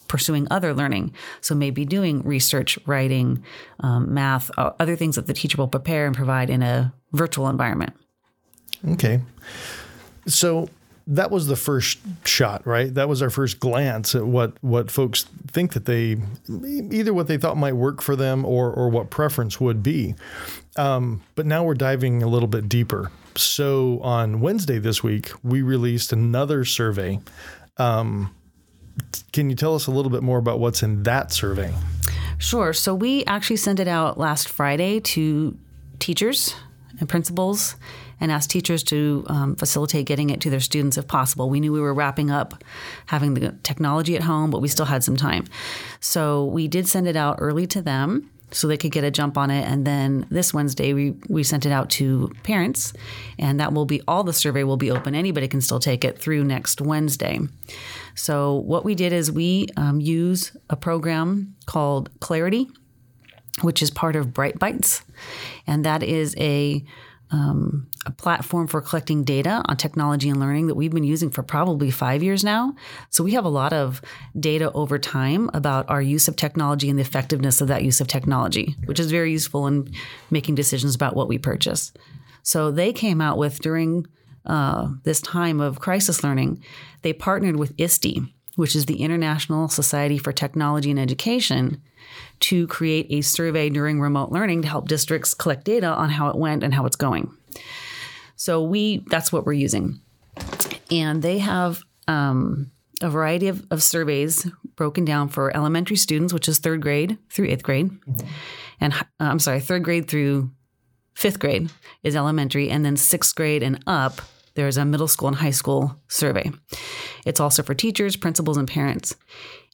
pursuing 0.09 0.47
other 0.51 0.75
learning. 0.75 1.15
So 1.41 1.55
maybe 1.55 1.87
doing 1.87 2.23
research, 2.23 2.79
writing, 2.87 3.43
um, 3.81 4.13
math, 4.13 4.51
uh, 4.59 4.73
other 4.79 4.95
things 4.95 5.17
that 5.17 5.27
the 5.27 5.33
teacher 5.33 5.57
will 5.57 5.69
prepare 5.69 6.07
and 6.07 6.15
provide 6.15 6.51
in 6.51 6.63
a 6.63 6.93
virtual 7.13 7.49
environment. 7.49 7.95
Okay. 8.91 9.23
So 10.27 10.69
that 11.07 11.31
was 11.31 11.47
the 11.47 11.57
first 11.57 11.99
shot, 12.25 12.67
right? 12.67 12.93
That 12.95 13.09
was 13.09 13.23
our 13.23 13.31
first 13.31 13.61
glance 13.61 14.15
at 14.15 14.27
what 14.27 14.53
what 14.63 14.91
folks 14.91 15.25
think 15.51 15.73
that 15.73 15.85
they 15.85 16.17
either 16.49 17.13
what 17.13 17.27
they 17.27 17.37
thought 17.37 17.57
might 17.57 17.75
work 17.75 18.03
for 18.03 18.17
them 18.17 18.45
or 18.45 18.73
or 18.73 18.89
what 18.89 19.11
preference 19.11 19.61
would 19.61 19.83
be. 19.83 20.15
Um, 20.77 21.23
but 21.35 21.47
now 21.47 21.65
we're 21.65 21.75
diving 21.75 22.23
a 22.23 22.29
little 22.29 22.49
bit 22.49 22.69
deeper. 22.69 23.11
So 23.37 24.01
on 24.01 24.41
Wednesday 24.41 24.79
this 24.79 25.03
week, 25.03 25.33
we 25.43 25.63
released 25.63 26.13
another 26.13 26.65
survey. 26.65 27.21
Um, 27.79 28.35
can 29.33 29.49
you 29.49 29.57
tell 29.57 29.75
us 29.75 29.87
a 29.87 29.91
little 29.91 30.11
bit 30.11 30.23
more 30.23 30.39
about 30.39 30.61
what's 30.61 30.83
in 30.83 31.03
that 31.05 31.33
survey? 31.33 31.73
Sure. 32.39 32.73
So 32.73 32.95
we 32.95 33.25
actually 33.25 33.57
sent 33.57 33.81
it 33.81 33.89
out 33.89 34.19
last 34.19 34.49
Friday 34.49 35.01
to 35.01 35.57
teachers 35.99 36.55
and 36.99 37.09
principals 37.09 37.77
and 38.23 38.31
asked 38.31 38.51
teachers 38.51 38.85
to 38.85 39.25
um, 39.27 39.57
facilitate 39.57 40.07
getting 40.07 40.31
it 40.31 40.41
to 40.41 40.49
their 40.49 40.61
students 40.61 40.97
if 40.97 41.09
possible. 41.09 41.51
We 41.51 41.59
knew 41.59 41.73
we 41.73 41.81
were 41.81 41.93
wrapping 41.93 42.31
up 42.31 42.63
having 43.07 43.35
the 43.35 43.51
technology 43.65 44.15
at 44.15 44.23
home, 44.23 44.53
but 44.53 44.61
we 44.61 44.69
still 44.69 44.87
had 44.87 45.03
some 45.03 45.17
time. 45.17 45.45
So 45.99 46.45
we 46.45 46.69
did 46.69 46.87
send 46.87 47.09
it 47.09 47.17
out 47.17 47.39
early 47.41 47.67
to 47.67 47.83
them 47.83 48.31
so 48.53 48.69
they 48.69 48.77
could 48.77 48.93
get 48.93 49.03
a 49.03 49.11
jump 49.11 49.37
on 49.37 49.51
it. 49.51 49.67
And 49.67 49.85
then 49.85 50.25
this 50.31 50.55
Wednesday, 50.55 50.93
we, 50.93 51.17
we 51.29 51.43
sent 51.43 51.67
it 51.67 51.73
out 51.73 51.91
to 51.91 52.33
parents, 52.45 52.93
and 53.41 53.59
that 53.59 53.73
will 53.73 53.87
be 53.87 54.01
all 54.07 54.23
the 54.23 54.33
survey 54.33 54.63
will 54.63 54.77
be 54.77 54.93
open. 54.93 55.17
Anybody 55.17 55.49
can 55.49 55.61
still 55.61 55.81
take 55.81 56.05
it 56.05 56.17
through 56.17 56.45
next 56.45 56.81
Wednesday. 56.81 57.41
So, 58.15 58.55
what 58.55 58.85
we 58.85 58.95
did 58.95 59.13
is 59.13 59.33
we 59.33 59.67
um, 59.77 60.01
use 60.01 60.57
a 60.71 60.77
program 60.77 61.57
called 61.67 62.09
Clarity, 62.21 62.71
which 63.63 63.83
is 63.83 63.91
part 63.91 64.15
of 64.15 64.29
BrightBytes, 64.29 65.03
and 65.67 65.85
that 65.85 66.05
is 66.05 66.37
a 66.39 66.85
um, 67.33 67.89
a 68.05 68.11
platform 68.11 68.67
for 68.67 68.81
collecting 68.81 69.25
data 69.25 69.63
on 69.65 69.77
technology 69.77 70.29
and 70.29 70.39
learning 70.39 70.67
that 70.67 70.75
we've 70.75 70.93
been 70.93 71.03
using 71.03 71.31
for 71.31 71.43
probably 71.43 71.91
five 71.91 72.23
years 72.23 72.45
now. 72.45 72.75
So 73.09 73.25
we 73.25 73.33
have 73.33 73.47
a 73.47 73.49
lot 73.51 73.73
of 73.73 74.03
data 74.39 74.71
over 74.73 74.99
time 74.99 75.51
about 75.55 75.89
our 75.89 76.03
use 76.03 76.29
of 76.29 76.37
technology 76.37 76.91
and 76.91 76.99
the 76.99 77.03
effectiveness 77.03 77.61
of 77.61 77.69
that 77.69 77.85
use 77.85 78.01
of 78.01 78.07
technology, 78.07 78.77
which 78.85 79.01
is 79.01 79.11
very 79.11 79.33
useful 79.33 79.67
in 79.67 79.91
making 80.31 80.55
decisions 80.55 80.95
about 80.95 81.17
what 81.17 81.29
we 81.29 81.39
purchase. 81.39 81.93
So 82.43 82.71
they 82.71 82.93
came 82.93 83.21
out 83.21 83.39
with 83.39 83.61
during 83.61 84.07
uh, 84.45 84.89
this 85.05 85.21
time 85.23 85.61
of 85.61 85.81
crisis 85.81 86.23
learning, 86.23 86.63
they 87.01 87.13
partnered 87.13 87.57
with 87.57 87.73
ISTE, 87.79 88.19
which 88.57 88.77
is 88.77 88.87
the 88.87 89.01
International 89.01 89.69
Society 89.69 90.19
for 90.19 90.33
Technology 90.33 90.91
and 90.91 91.01
Education, 91.01 91.81
to 92.41 92.67
create 92.67 93.07
a 93.11 93.21
survey 93.21 93.69
during 93.69 94.01
remote 94.01 94.31
learning 94.31 94.63
to 94.63 94.69
help 94.69 94.89
districts 94.89 95.35
collect 95.35 95.65
data 95.65 95.87
on 95.87 96.11
how 96.11 96.29
it 96.29 96.37
went 96.37 96.63
and 96.63 96.75
how 96.75 96.87
it's 96.87 96.97
going. 96.97 97.33
So 98.37 98.63
we 98.63 99.05
that's 99.09 99.33
what 99.33 99.47
we're 99.47 99.53
using, 99.53 100.01
and 100.91 101.23
they 101.23 101.39
have 101.39 101.83
um, 102.09 102.73
a 103.01 103.09
variety 103.09 103.49
of, 103.49 103.65
of, 103.71 103.83
surveys 103.83 104.51
broken 104.75 105.05
down 105.05 105.29
for 105.29 105.57
elementary 105.57 105.97
students, 105.97 106.33
which 106.33 106.49
is 106.49 106.59
third 106.59 106.83
grade 106.83 107.19
through 107.31 107.47
eighth 107.47 107.63
grade, 107.63 107.91
mm-hmm. 107.91 108.27
and 108.81 108.93
uh, 108.95 109.05
I'm 109.21 109.39
sorry, 109.39 109.61
third 109.61 109.85
grade 109.85 110.09
through 110.09 110.51
fifth 111.15 111.39
grade 111.39 111.71
is 112.03 112.17
elementary, 112.17 112.69
and 112.69 112.85
then 112.85 112.97
sixth 112.97 113.35
grade 113.37 113.63
and 113.63 113.81
up 113.87 114.21
there's 114.55 114.77
a 114.77 114.85
middle 114.85 115.09
school 115.09 115.29
and 115.29 115.37
high 115.37 115.51
school 115.51 115.97
survey. 116.09 116.51
It's 117.25 117.41
also 117.41 117.63
for 117.63 117.75
teachers, 117.75 118.17
principals, 118.17 118.57
and 118.57 118.69
parents. 118.69 119.17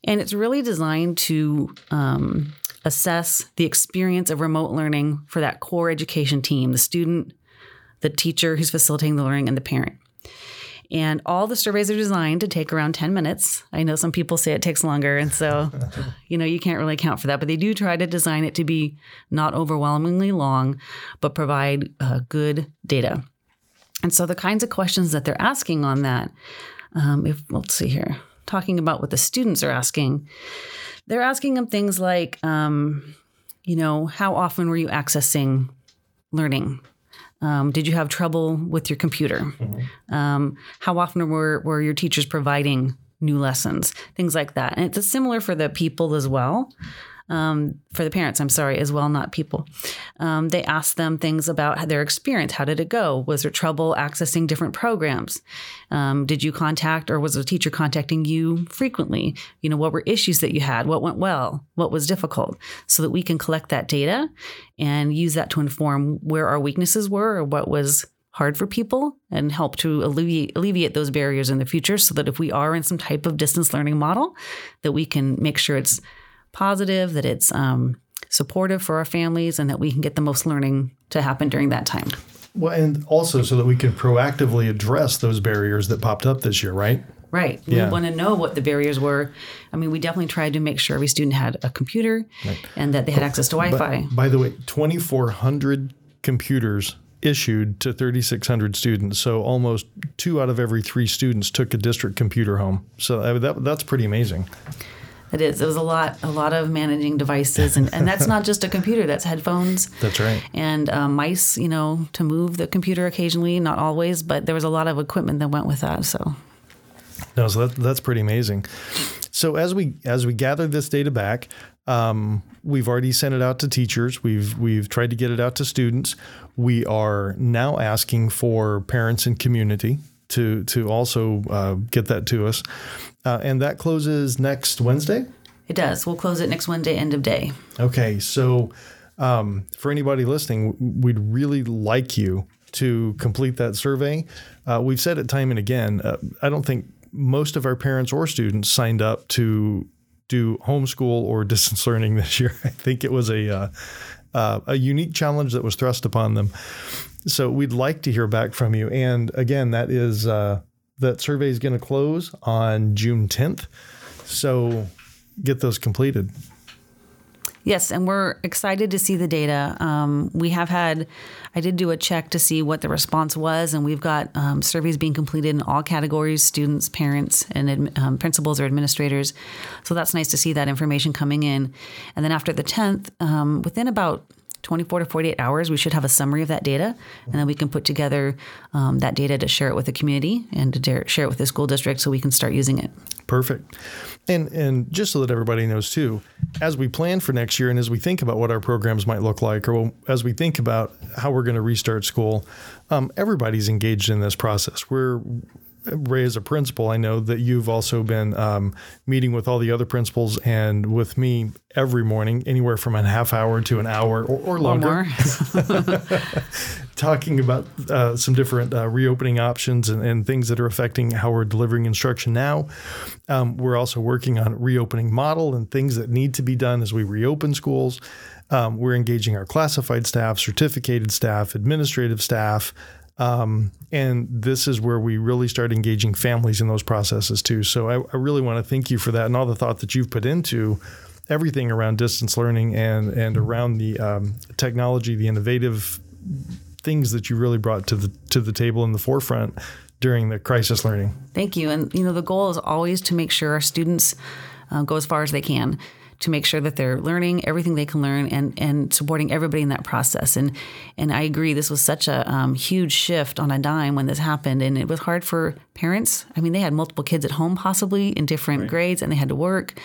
And 0.05 0.21
it's 0.21 0.33
really 0.33 0.63
designed 0.63 1.19
to 1.19 1.75
um, 1.91 2.55
assess 2.85 3.47
the 3.57 3.65
experience 3.65 4.31
of 4.31 4.41
remote 4.41 4.71
learning 4.71 5.21
for 5.27 5.41
that 5.41 5.61
core 5.61 5.91
education 5.91 6.43
team 6.43 6.73
the 6.73 6.79
student, 6.79 7.33
the 8.01 8.11
teacher 8.11 8.57
who's 8.57 8.71
facilitating 8.71 9.17
the 9.17 9.25
learning, 9.25 9.49
and 9.49 9.57
the 9.57 9.63
parent. 9.63 9.99
And 10.91 11.21
all 11.27 11.47
the 11.47 11.57
surveys 11.57 11.91
are 11.91 11.97
designed 11.97 12.41
to 12.41 12.49
take 12.49 12.73
around 12.73 12.95
10 12.95 13.13
minutes. 13.13 13.63
I 13.73 13.83
know 13.83 13.95
some 13.95 14.13
people 14.13 14.39
say 14.39 14.53
it 14.53 14.63
takes 14.63 14.83
longer. 14.83 15.19
And 15.19 15.33
so, 15.33 15.71
you 16.29 16.39
know, 16.39 16.47
you 16.47 16.59
can't 16.59 16.79
really 16.79 16.95
account 16.95 17.21
for 17.21 17.27
that. 17.27 17.41
But 17.41 17.49
they 17.49 17.57
do 17.57 17.75
try 17.75 17.97
to 17.97 18.07
design 18.07 18.45
it 18.45 18.55
to 18.55 18.65
be 18.65 18.97
not 19.31 19.53
overwhelmingly 19.53 20.33
long, 20.33 20.81
but 21.21 21.35
provide 21.35 21.91
uh, 22.01 22.21
good 22.31 22.73
data. 22.87 23.23
And 24.03 24.15
so 24.15 24.25
the 24.25 24.35
kinds 24.35 24.63
of 24.63 24.71
questions 24.71 25.13
that 25.13 25.25
they're 25.25 25.41
asking 25.41 25.85
on 25.85 26.03
that, 26.03 26.31
um, 26.95 27.27
if 27.27 27.43
let's 27.51 27.75
see 27.75 27.89
here, 27.89 28.17
talking 28.49 28.79
about 28.81 29.01
what 29.01 29.11
the 29.11 29.17
students 29.17 29.63
are 29.63 29.71
asking, 29.71 30.29
they're 31.07 31.23
asking 31.23 31.55
them 31.55 31.69
things 31.69 32.01
like, 32.01 32.39
um, 32.45 33.15
you 33.65 33.77
know, 33.77 34.07
how 34.07 34.35
often 34.35 34.69
were 34.69 34.77
you 34.77 34.89
accessing 34.89 35.69
learning? 36.33 36.81
Um, 37.41 37.71
did 37.71 37.87
you 37.87 37.95
have 37.95 38.09
trouble 38.09 38.57
with 38.57 38.91
your 38.91 38.97
computer? 38.97 39.41
Mm-hmm. 39.41 40.15
Um, 40.15 40.57
how 40.81 40.99
often 40.99 41.29
were, 41.29 41.61
were 41.61 41.81
your 41.81 41.95
teachers 41.95 42.27
providing 42.27 42.97
new 43.21 43.39
lessons? 43.39 43.93
Things 44.17 44.35
like 44.35 44.55
that. 44.55 44.75
And 44.77 44.97
it's 44.97 45.07
similar 45.07 45.41
for 45.41 45.55
the 45.55 45.69
people 45.69 46.15
as 46.15 46.27
well 46.27 46.73
um, 47.29 47.81
for 47.93 48.05
the 48.05 48.11
parents, 48.11 48.41
I'm 48.41 48.49
sorry, 48.49 48.79
as 48.79 48.91
well, 48.91 49.09
not 49.09 49.33
people. 49.33 49.67
Um, 50.19 50.49
they 50.49 50.65
asked 50.65 50.97
them 50.97 51.19
things 51.19 51.49
about 51.49 51.89
their 51.89 52.03
experience. 52.03 52.53
How 52.53 52.65
did 52.65 52.81
it 52.81 52.89
go? 52.89 53.25
Was 53.27 53.43
there 53.43 53.51
trouble 53.51 53.95
accessing 53.99 54.47
different 54.47 54.75
programs? 54.75 55.43
Um, 55.91 56.27
did 56.27 56.43
you 56.43 56.53
contact 56.53 57.11
or 57.11 57.21
was 57.21 57.37
a 57.37 57.45
teacher 57.45 57.71
contacting 57.71 58.25
you 58.25 58.65
frequently? 58.67 59.37
You 59.61 59.71
know, 59.71 59.77
what 59.77 59.93
were 59.93 60.03
issues 60.07 60.41
that 60.41 60.55
you 60.55 60.61
had? 60.61 60.87
What 60.87 61.03
went 61.03 61.19
well? 61.19 61.65
What 61.75 61.93
was 61.93 62.07
difficult? 62.07 62.57
So 62.87 63.03
that 63.03 63.11
we 63.11 63.23
can 63.23 63.39
collect 63.39 63.69
that 63.71 63.89
data 63.89 64.29
and 64.79 65.15
use 65.15 65.35
that 65.35 65.51
to 65.51 65.61
inform 65.61 66.19
where 66.23 66.49
our 66.49 66.61
weaknesses 66.61 67.11
were 67.11 67.37
or 67.37 67.45
what 67.45 67.69
was 67.69 68.07
hard 68.33 68.57
for 68.57 68.69
people 68.69 69.17
and 69.33 69.51
help 69.51 69.75
to 69.75 70.05
alleviate, 70.05 70.53
alleviate 70.55 70.95
those 70.95 71.11
barriers 71.11 71.51
in 71.51 71.59
the 71.59 71.67
future 71.67 71.99
so 71.99 72.15
that 72.15 72.29
if 72.29 72.39
we 72.39 72.53
are 72.53 72.75
in 72.75 72.85
some 72.85 72.97
type 72.97 73.27
of 73.27 73.37
distance 73.37 73.75
learning 73.75 73.99
model 73.99 74.37
that 74.83 74.93
we 74.93 75.05
can 75.05 75.37
make 75.43 75.59
sure 75.59 75.77
it's 75.77 76.01
positive, 76.59 77.13
that 77.13 77.25
it's 77.25 77.53
um, 77.53 78.01
supportive 78.29 78.83
for 78.83 78.97
our 78.97 79.05
families, 79.05 79.61
and 79.61 79.71
that 79.71 79.79
we 79.79 79.93
can 79.93 80.01
get 80.01 80.17
the 80.17 80.21
most 80.21 80.45
learning 80.45 80.91
to 81.11 81.23
happen 81.23 81.49
during 81.49 81.69
that 81.69 81.87
time. 81.87 82.09
Well, 82.55 82.73
and 82.73 83.05
also 83.07 83.43
so 83.43 83.55
that 83.57 83.65
we 83.65 83.77
can 83.77 83.93
proactively 83.93 84.69
address 84.69 85.19
those 85.19 85.39
barriers 85.39 85.87
that 85.89 86.01
popped 86.01 86.27
up 86.27 86.41
this 86.41 86.61
year, 86.61 86.73
right? 86.73 87.05
Right. 87.31 87.63
Yeah. 87.67 87.85
We 87.85 87.93
want 87.93 88.07
to 88.07 88.11
know 88.11 88.35
what 88.35 88.57
the 88.57 88.61
barriers 88.61 88.99
were. 88.99 89.31
I 89.73 89.77
mean, 89.77 89.93
we 89.93 90.01
definitely 90.01 90.27
tried 90.27 90.55
to 90.55 90.61
make 90.61 90.81
sure 90.81 90.97
every 90.97 91.07
student 91.07 91.35
had 91.35 91.59
a 91.63 91.71
computer 91.71 92.27
right. 92.45 92.59
and 92.75 92.93
that 92.95 93.07
they 93.07 93.13
had 93.13 93.23
access 93.23 93.49
to 93.51 93.57
Wi 93.57 93.79
Fi. 93.79 94.09
By, 94.11 94.29
the 94.29 94.39
way, 94.39 94.55
2,400 94.67 95.95
computers 96.23 96.97
issued 97.23 97.79
to 97.81 97.93
3,600 97.93 98.75
students. 98.75 99.19
So 99.19 99.43
almost 99.43 99.87
two 100.17 100.41
out 100.41 100.49
of 100.49 100.59
every 100.59 100.83
three 100.83 101.07
students 101.07 101.51
took 101.51 101.75
a 101.75 101.77
district 101.77 102.17
computer 102.17 102.57
home. 102.57 102.87
So 102.97 103.39
that, 103.39 103.63
that's 103.63 103.83
pretty 103.85 104.05
amazing. 104.05 104.49
It 105.33 105.41
is. 105.41 105.61
It 105.61 105.67
was 105.67 105.77
a 105.77 105.83
lot, 105.83 106.19
a 106.23 106.31
lot 106.31 106.53
of 106.53 106.71
managing 106.71 107.19
devices, 107.19 107.77
and, 107.77 107.93
and 107.93 108.09
that's 108.09 108.27
not 108.27 108.45
just 108.45 108.65
a 108.65 108.69
computer. 108.69 109.07
That's 109.07 109.25
headphones. 109.25 109.87
That's 110.01 110.21
right. 110.21 110.43
And 110.55 110.89
um, 110.89 111.15
mice, 111.15 111.59
you 111.59 111.69
know, 111.69 112.09
to 112.15 112.25
move 112.25 112.57
the 112.57 112.67
computer 112.67 113.07
occasionally, 113.07 113.61
not 113.61 113.79
always, 113.79 114.23
but 114.23 114.47
there 114.47 114.55
was 114.55 114.65
a 114.65 114.69
lot 114.69 114.89
of 114.89 114.99
equipment 114.99 115.39
that 115.41 115.49
went 115.49 115.67
with 115.67 115.81
that. 115.81 116.05
So. 116.05 116.35
No, 117.37 117.49
so 117.49 117.67
that, 117.67 117.77
that's 117.77 118.01
pretty 118.01 118.21
amazing. 118.21 118.65
So 119.31 119.57
as 119.57 119.75
we 119.75 119.95
as 120.05 120.27
we 120.27 120.33
gather 120.33 120.67
this 120.67 120.89
data 120.89 121.11
back, 121.11 121.49
um, 121.87 122.43
we've 122.65 122.89
already 122.89 123.13
sent 123.13 123.35
it 123.35 123.43
out 123.43 123.59
to 123.61 123.69
teachers. 123.69 124.23
We've 124.23 124.59
we've 124.59 124.89
tried 124.89 125.11
to 125.11 125.17
get 125.17 125.31
it 125.31 125.41
out 125.41 125.55
to 125.57 125.65
students. 125.65 126.17
We 126.57 126.85
are 126.87 127.35
now 127.39 127.79
asking 127.79 128.31
for 128.31 128.81
parents 128.81 129.27
and 129.27 129.39
community 129.39 129.99
to 130.29 130.65
to 130.65 130.89
also 130.89 131.43
uh, 131.51 131.75
get 131.91 132.07
that 132.07 132.27
to 132.27 132.47
us. 132.47 132.63
Uh, 133.25 133.39
and 133.43 133.61
that 133.61 133.79
closes 133.79 134.39
next 134.39 134.81
Wednesday? 134.81 135.27
It 135.69 135.77
does. 135.77 136.07
We'll 136.07 136.17
close 136.17 136.41
it 136.41 136.49
next 136.49 136.67
Wednesday, 136.67 136.97
end 136.97 137.13
of 137.13 137.23
day. 137.23 137.53
Okay. 137.79 138.19
So 138.21 138.73
um, 139.19 139.67
for 139.77 139.91
anybody 139.91 140.25
listening, 140.25 140.77
we'd 141.01 141.19
really 141.19 141.63
like 141.65 142.17
you 142.17 142.47
to 142.73 143.15
complete 143.19 143.57
that 143.57 143.77
survey. 143.77 144.25
Uh, 144.67 144.81
we've 144.83 145.01
said 145.01 145.19
it 145.19 145.29
time 145.29 145.51
and 145.51 145.59
again. 145.59 146.01
Uh, 146.01 146.17
I 146.43 146.49
don't 146.49 146.65
think 146.65 146.87
most 147.13 147.57
of 147.57 147.67
our 147.67 147.77
parents 147.77 148.13
or 148.13 148.27
students 148.27 148.69
signed 148.69 149.03
up 149.03 149.27
to 149.29 149.87
do 150.29 150.59
homeschool 150.59 151.23
or 151.23 151.45
distance 151.45 151.87
learning 151.87 152.17
this 152.17 152.41
year. 152.41 152.55
I 152.65 152.69
think 152.69 153.05
it 153.05 153.13
was 153.13 153.31
a 153.31 153.55
uh, 153.55 153.69
uh, 154.35 154.61
a 154.67 154.75
unique 154.77 155.15
challenge 155.15 155.53
that 155.53 155.65
was 155.65 155.75
thrust 155.75 156.05
upon 156.05 156.35
them. 156.35 156.51
So 157.29 157.51
we'd 157.51 157.73
like 157.73 158.03
to 158.03 158.13
hear 158.13 158.27
back 158.27 158.55
from 158.55 158.75
you. 158.75 158.89
And 158.89 159.31
again, 159.35 159.71
that 159.73 159.91
is 159.91 160.27
uh, 160.27 160.63
that 160.99 161.21
survey 161.21 161.49
is 161.49 161.59
going 161.59 161.75
to 161.75 161.79
close 161.79 162.35
on 162.43 162.95
June 162.95 163.29
10th. 163.29 163.67
So 164.25 164.87
get 165.43 165.61
those 165.61 165.79
completed. 165.79 166.31
Yes, 167.65 167.91
and 167.91 168.07
we're 168.07 168.37
excited 168.43 168.91
to 168.93 168.99
see 168.99 169.17
the 169.17 169.29
data. 169.29 169.77
Um, 169.79 170.31
we 170.33 170.51
have 170.51 170.71
had, 170.71 171.07
I 171.55 171.61
did 171.61 171.77
do 171.77 171.91
a 171.91 171.99
check 171.99 172.31
to 172.31 172.39
see 172.39 172.63
what 172.63 172.81
the 172.81 172.89
response 172.89 173.37
was, 173.37 173.75
and 173.75 173.85
we've 173.85 174.01
got 174.01 174.35
um, 174.35 174.63
surveys 174.63 174.97
being 174.97 175.13
completed 175.13 175.51
in 175.51 175.61
all 175.61 175.83
categories 175.83 176.43
students, 176.43 176.89
parents, 176.89 177.47
and 177.51 177.99
um, 177.99 178.17
principals 178.17 178.59
or 178.59 178.65
administrators. 178.65 179.35
So 179.83 179.93
that's 179.93 180.15
nice 180.15 180.29
to 180.29 180.39
see 180.39 180.55
that 180.55 180.69
information 180.69 181.13
coming 181.13 181.43
in. 181.43 181.75
And 182.17 182.25
then 182.25 182.33
after 182.33 182.55
the 182.55 182.65
10th, 182.65 183.11
um, 183.21 183.61
within 183.61 183.87
about 183.87 184.25
24 184.63 185.01
to 185.01 185.05
48 185.05 185.37
hours, 185.39 185.71
we 185.71 185.77
should 185.77 185.93
have 185.93 186.05
a 186.05 186.09
summary 186.09 186.43
of 186.43 186.49
that 186.49 186.65
data, 186.65 186.95
and 187.27 187.35
then 187.35 187.47
we 187.47 187.55
can 187.55 187.69
put 187.69 187.85
together 187.85 188.37
um, 188.73 188.99
that 188.99 189.15
data 189.15 189.39
to 189.39 189.49
share 189.49 189.69
it 189.69 189.75
with 189.75 189.87
the 189.87 189.93
community 189.93 190.47
and 190.53 190.73
to 190.75 191.09
share 191.09 191.25
it 191.25 191.29
with 191.29 191.39
the 191.39 191.47
school 191.47 191.67
district 191.67 192.01
so 192.01 192.11
we 192.11 192.21
can 192.21 192.31
start 192.31 192.53
using 192.53 192.79
it. 192.79 192.91
Perfect. 193.27 193.77
And 194.27 194.49
and 194.53 194.91
just 194.91 195.13
so 195.13 195.21
that 195.21 195.31
everybody 195.31 195.67
knows 195.67 195.91
too, 195.91 196.23
as 196.61 196.77
we 196.77 196.89
plan 196.89 197.21
for 197.21 197.33
next 197.33 197.61
year 197.61 197.71
and 197.71 197.79
as 197.79 197.91
we 197.91 197.99
think 197.99 198.23
about 198.23 198.39
what 198.39 198.51
our 198.51 198.61
programs 198.61 199.07
might 199.07 199.23
look 199.23 199.43
like, 199.43 199.69
or 199.69 199.93
as 200.09 200.25
we 200.25 200.33
think 200.33 200.59
about 200.59 200.95
how 201.17 201.31
we're 201.31 201.43
going 201.43 201.55
to 201.55 201.63
restart 201.63 202.05
school, 202.05 202.45
um, 202.91 203.13
everybody's 203.17 203.69
engaged 203.69 204.11
in 204.11 204.21
this 204.21 204.35
process. 204.35 204.91
We're 204.91 205.21
Ray, 205.85 206.25
as 206.25 206.37
a 206.37 206.41
principal, 206.41 206.89
I 206.89 206.97
know 206.97 207.21
that 207.21 207.39
you've 207.39 207.69
also 207.69 208.03
been 208.03 208.35
um, 208.35 208.75
meeting 209.07 209.33
with 209.33 209.49
all 209.49 209.59
the 209.59 209.71
other 209.71 209.87
principals 209.87 210.39
and 210.39 210.93
with 210.93 211.17
me 211.17 211.53
every 211.75 212.05
morning, 212.05 212.43
anywhere 212.47 212.77
from 212.77 212.95
a 212.95 213.03
half 213.03 213.33
hour 213.33 213.61
to 213.63 213.79
an 213.79 213.87
hour 213.87 214.25
or, 214.25 214.41
or 214.41 214.59
longer, 214.59 215.07
talking 216.97 217.41
about 217.41 217.67
uh, 217.91 218.17
some 218.17 218.35
different 218.35 218.75
uh, 218.75 218.89
reopening 218.89 219.39
options 219.39 219.89
and, 219.89 220.05
and 220.05 220.27
things 220.27 220.49
that 220.49 220.61
are 220.61 220.67
affecting 220.67 221.13
how 221.13 221.31
we're 221.31 221.45
delivering 221.45 221.87
instruction 221.87 222.33
now. 222.33 222.69
Um, 223.29 223.57
we're 223.57 223.77
also 223.77 224.01
working 224.01 224.39
on 224.39 224.61
reopening 224.61 225.13
model 225.13 225.55
and 225.55 225.71
things 225.71 225.97
that 225.97 226.11
need 226.11 226.35
to 226.35 226.43
be 226.43 226.57
done 226.57 226.83
as 226.83 226.93
we 226.93 227.05
reopen 227.05 227.55
schools. 227.55 228.01
Um, 228.51 228.79
we're 228.79 228.95
engaging 228.95 229.37
our 229.37 229.45
classified 229.45 230.07
staff, 230.07 230.39
certificated 230.39 231.11
staff, 231.11 231.55
administrative 231.55 232.23
staff. 232.23 232.73
Um, 233.19 233.73
and 233.91 234.29
this 234.31 234.69
is 234.69 234.81
where 234.81 235.01
we 235.01 235.19
really 235.19 235.49
start 235.49 235.73
engaging 235.73 236.15
families 236.15 236.61
in 236.61 236.69
those 236.69 236.83
processes 236.83 237.43
too. 237.43 237.63
So 237.63 237.91
I, 237.91 237.95
I 238.13 238.17
really 238.17 238.41
want 238.41 238.65
to 238.65 238.69
thank 238.69 238.91
you 238.91 238.99
for 238.99 239.11
that 239.13 239.27
and 239.27 239.37
all 239.37 239.47
the 239.47 239.57
thought 239.57 239.81
that 239.81 239.95
you've 239.95 240.11
put 240.11 240.25
into 240.25 240.81
everything 241.29 241.71
around 241.71 241.99
distance 241.99 242.37
learning 242.37 242.75
and 242.75 243.13
and 243.13 243.37
around 243.37 243.79
the 243.79 243.99
um, 243.99 244.35
technology, 244.57 245.15
the 245.15 245.29
innovative 245.29 246.01
things 246.83 247.13
that 247.13 247.29
you 247.29 247.37
really 247.37 247.59
brought 247.59 247.87
to 247.89 247.97
the 247.97 248.09
to 248.31 248.41
the 248.41 248.53
table 248.53 248.85
in 248.85 248.93
the 248.93 248.99
forefront 248.99 249.59
during 250.01 250.29
the 250.29 250.39
crisis 250.39 250.85
learning. 250.85 251.15
Thank 251.35 251.57
you. 251.57 251.71
And 251.71 251.93
you 251.95 252.05
know, 252.05 252.13
the 252.13 252.23
goal 252.23 252.51
is 252.51 252.59
always 252.59 253.01
to 253.03 253.15
make 253.15 253.31
sure 253.31 253.53
our 253.53 253.61
students 253.61 254.15
uh, 254.71 254.83
go 254.83 254.97
as 254.97 255.07
far 255.07 255.23
as 255.23 255.33
they 255.33 255.41
can, 255.41 255.79
to 256.21 256.31
make 256.31 256.45
sure 256.45 256.61
that 256.61 256.77
they're 256.77 257.01
learning 257.01 257.47
everything 257.47 257.75
they 257.75 257.87
can 257.87 258.03
learn, 258.03 258.29
and 258.29 258.53
and 258.59 258.93
supporting 258.93 259.33
everybody 259.33 259.63
in 259.63 259.69
that 259.69 259.85
process. 259.85 260.37
And 260.37 260.53
and 260.97 261.13
I 261.13 261.23
agree, 261.23 261.55
this 261.55 261.71
was 261.71 261.81
such 261.81 262.09
a 262.09 262.29
um, 262.31 262.55
huge 262.55 262.93
shift 262.93 263.39
on 263.39 263.51
a 263.51 263.59
dime 263.59 263.95
when 263.95 264.07
this 264.07 264.19
happened, 264.19 264.63
and 264.63 264.77
it 264.77 264.89
was 264.89 265.01
hard 265.01 265.25
for 265.25 265.55
parents. 265.75 266.27
I 266.37 266.41
mean, 266.41 266.53
they 266.53 266.61
had 266.61 266.73
multiple 266.73 267.05
kids 267.05 267.25
at 267.25 267.33
home, 267.33 267.57
possibly 267.57 268.09
in 268.11 268.27
different 268.27 268.69
grades, 268.69 269.03
and 269.03 269.13
they 269.13 269.17
had 269.17 269.29
to 269.29 269.35
work. 269.35 269.81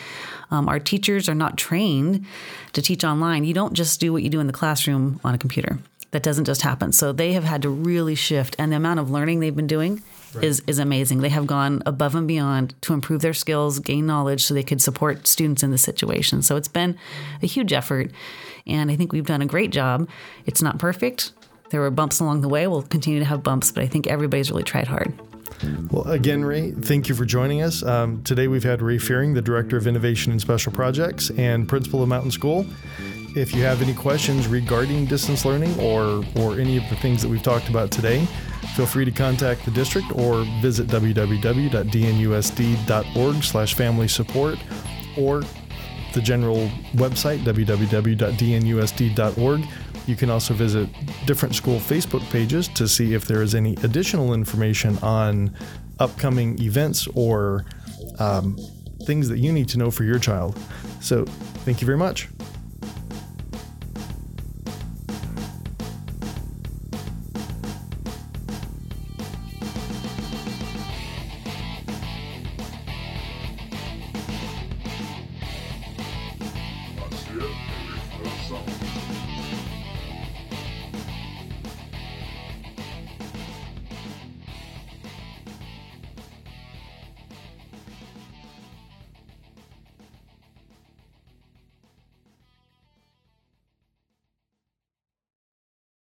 Um, 0.51 0.69
our 0.69 0.79
teachers 0.79 1.29
are 1.29 1.35
not 1.35 1.57
trained 1.57 2.25
to 2.73 2.81
teach 2.81 3.03
online. 3.03 3.43
You 3.43 3.53
don't 3.53 3.73
just 3.73 3.99
do 3.99 4.11
what 4.11 4.23
you 4.23 4.29
do 4.29 4.39
in 4.39 4.47
the 4.47 4.53
classroom 4.53 5.19
on 5.23 5.33
a 5.33 5.37
computer 5.37 5.79
that 6.11 6.23
doesn't 6.23 6.45
just 6.45 6.61
happen. 6.61 6.91
So 6.91 7.11
they 7.11 7.33
have 7.33 7.43
had 7.43 7.63
to 7.63 7.69
really 7.69 8.15
shift, 8.15 8.55
and 8.59 8.71
the 8.71 8.75
amount 8.75 8.99
of 8.99 9.09
learning 9.09 9.39
they've 9.39 9.55
been 9.55 9.67
doing 9.67 10.01
is 10.41 10.61
is 10.67 10.79
amazing. 10.79 11.19
They 11.19 11.29
have 11.29 11.47
gone 11.47 11.83
above 11.85 12.15
and 12.15 12.27
beyond 12.27 12.73
to 12.81 12.93
improve 12.93 13.21
their 13.21 13.33
skills, 13.33 13.79
gain 13.79 14.05
knowledge, 14.05 14.43
so 14.43 14.53
they 14.53 14.63
could 14.63 14.81
support 14.81 15.27
students 15.27 15.63
in 15.63 15.71
this 15.71 15.81
situation. 15.81 16.41
So 16.41 16.55
it's 16.55 16.67
been 16.67 16.97
a 17.41 17.45
huge 17.45 17.73
effort, 17.73 18.11
and 18.65 18.91
I 18.91 18.95
think 18.95 19.11
we've 19.11 19.25
done 19.25 19.41
a 19.41 19.45
great 19.45 19.71
job. 19.71 20.09
It's 20.45 20.61
not 20.61 20.79
perfect. 20.79 21.31
There 21.69 21.81
were 21.81 21.91
bumps 21.91 22.19
along 22.19 22.41
the 22.41 22.49
way. 22.49 22.67
We'll 22.67 22.83
continue 22.83 23.19
to 23.19 23.25
have 23.25 23.41
bumps, 23.41 23.71
but 23.71 23.83
I 23.83 23.87
think 23.87 24.07
everybody's 24.07 24.51
really 24.51 24.63
tried 24.63 24.87
hard. 24.87 25.13
Well, 25.91 26.07
again, 26.07 26.43
Ray, 26.43 26.71
thank 26.71 27.09
you 27.09 27.15
for 27.15 27.25
joining 27.25 27.61
us. 27.61 27.83
Um, 27.83 28.21
today 28.23 28.47
we've 28.47 28.63
had 28.63 28.81
Ray 28.81 28.97
Fearing, 28.97 29.33
the 29.33 29.41
Director 29.41 29.77
of 29.77 29.87
Innovation 29.87 30.31
and 30.31 30.41
Special 30.41 30.71
Projects 30.71 31.29
and 31.31 31.67
Principal 31.67 32.03
of 32.03 32.09
Mountain 32.09 32.31
School. 32.31 32.65
If 33.35 33.55
you 33.55 33.63
have 33.63 33.81
any 33.81 33.93
questions 33.93 34.47
regarding 34.47 35.05
distance 35.05 35.45
learning 35.45 35.79
or, 35.79 36.23
or 36.35 36.59
any 36.59 36.77
of 36.77 36.87
the 36.89 36.95
things 36.97 37.21
that 37.21 37.29
we've 37.29 37.41
talked 37.41 37.69
about 37.69 37.91
today, 37.91 38.27
feel 38.75 38.85
free 38.85 39.05
to 39.05 39.11
contact 39.11 39.63
the 39.65 39.71
district 39.71 40.11
or 40.15 40.43
visit 40.61 40.87
www.dnusd.org 40.87 43.43
slash 43.43 43.73
family 43.75 44.07
support 44.07 44.57
or 45.17 45.43
the 46.13 46.21
general 46.21 46.69
website, 46.93 47.39
www.dnusd.org. 47.39 49.65
You 50.05 50.15
can 50.15 50.29
also 50.29 50.53
visit 50.53 50.89
different 51.25 51.55
school 51.55 51.79
Facebook 51.79 52.21
pages 52.29 52.67
to 52.69 52.87
see 52.87 53.13
if 53.13 53.25
there 53.25 53.41
is 53.41 53.55
any 53.55 53.75
additional 53.83 54.33
information 54.33 54.97
on 54.99 55.55
upcoming 55.99 56.61
events 56.61 57.07
or 57.15 57.65
um, 58.19 58.57
things 59.05 59.29
that 59.29 59.39
you 59.39 59.51
need 59.51 59.69
to 59.69 59.77
know 59.77 59.91
for 59.91 60.03
your 60.03 60.19
child. 60.19 60.57
So, 60.99 61.25
thank 61.65 61.81
you 61.81 61.85
very 61.85 61.97
much. 61.97 62.29